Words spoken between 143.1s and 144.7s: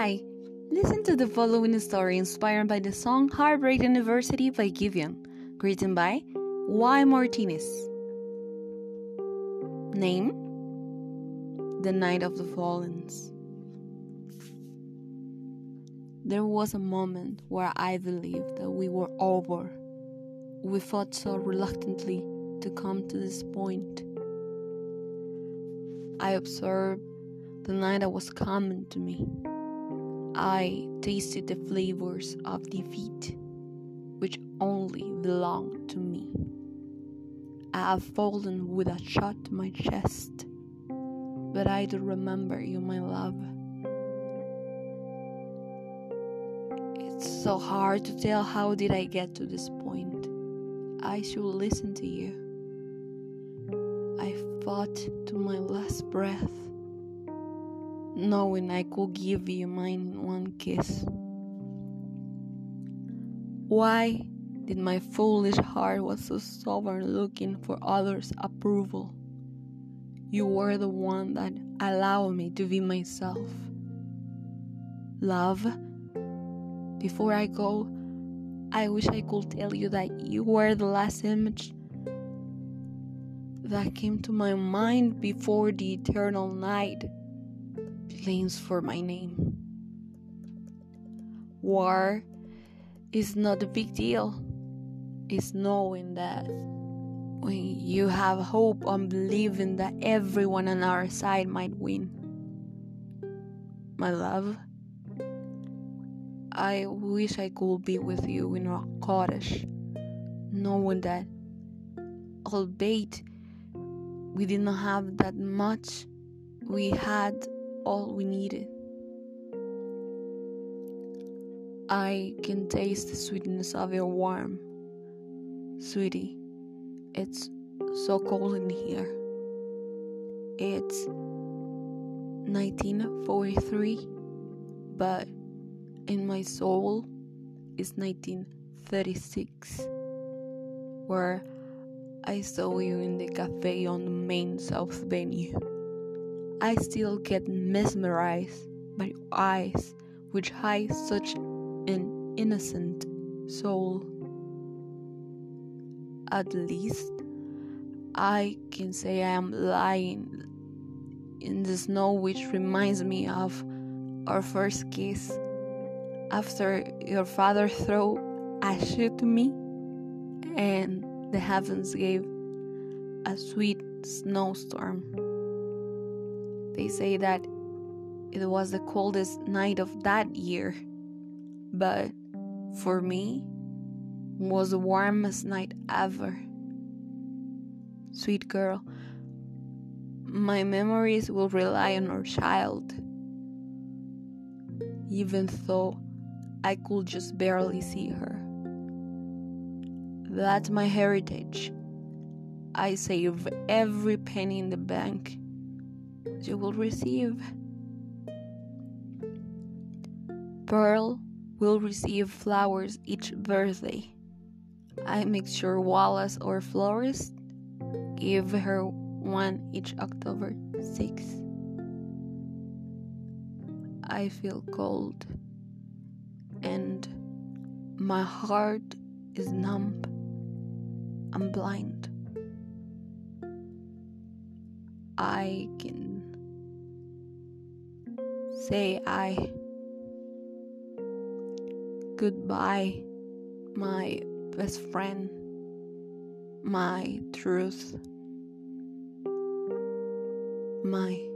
the cafe on the main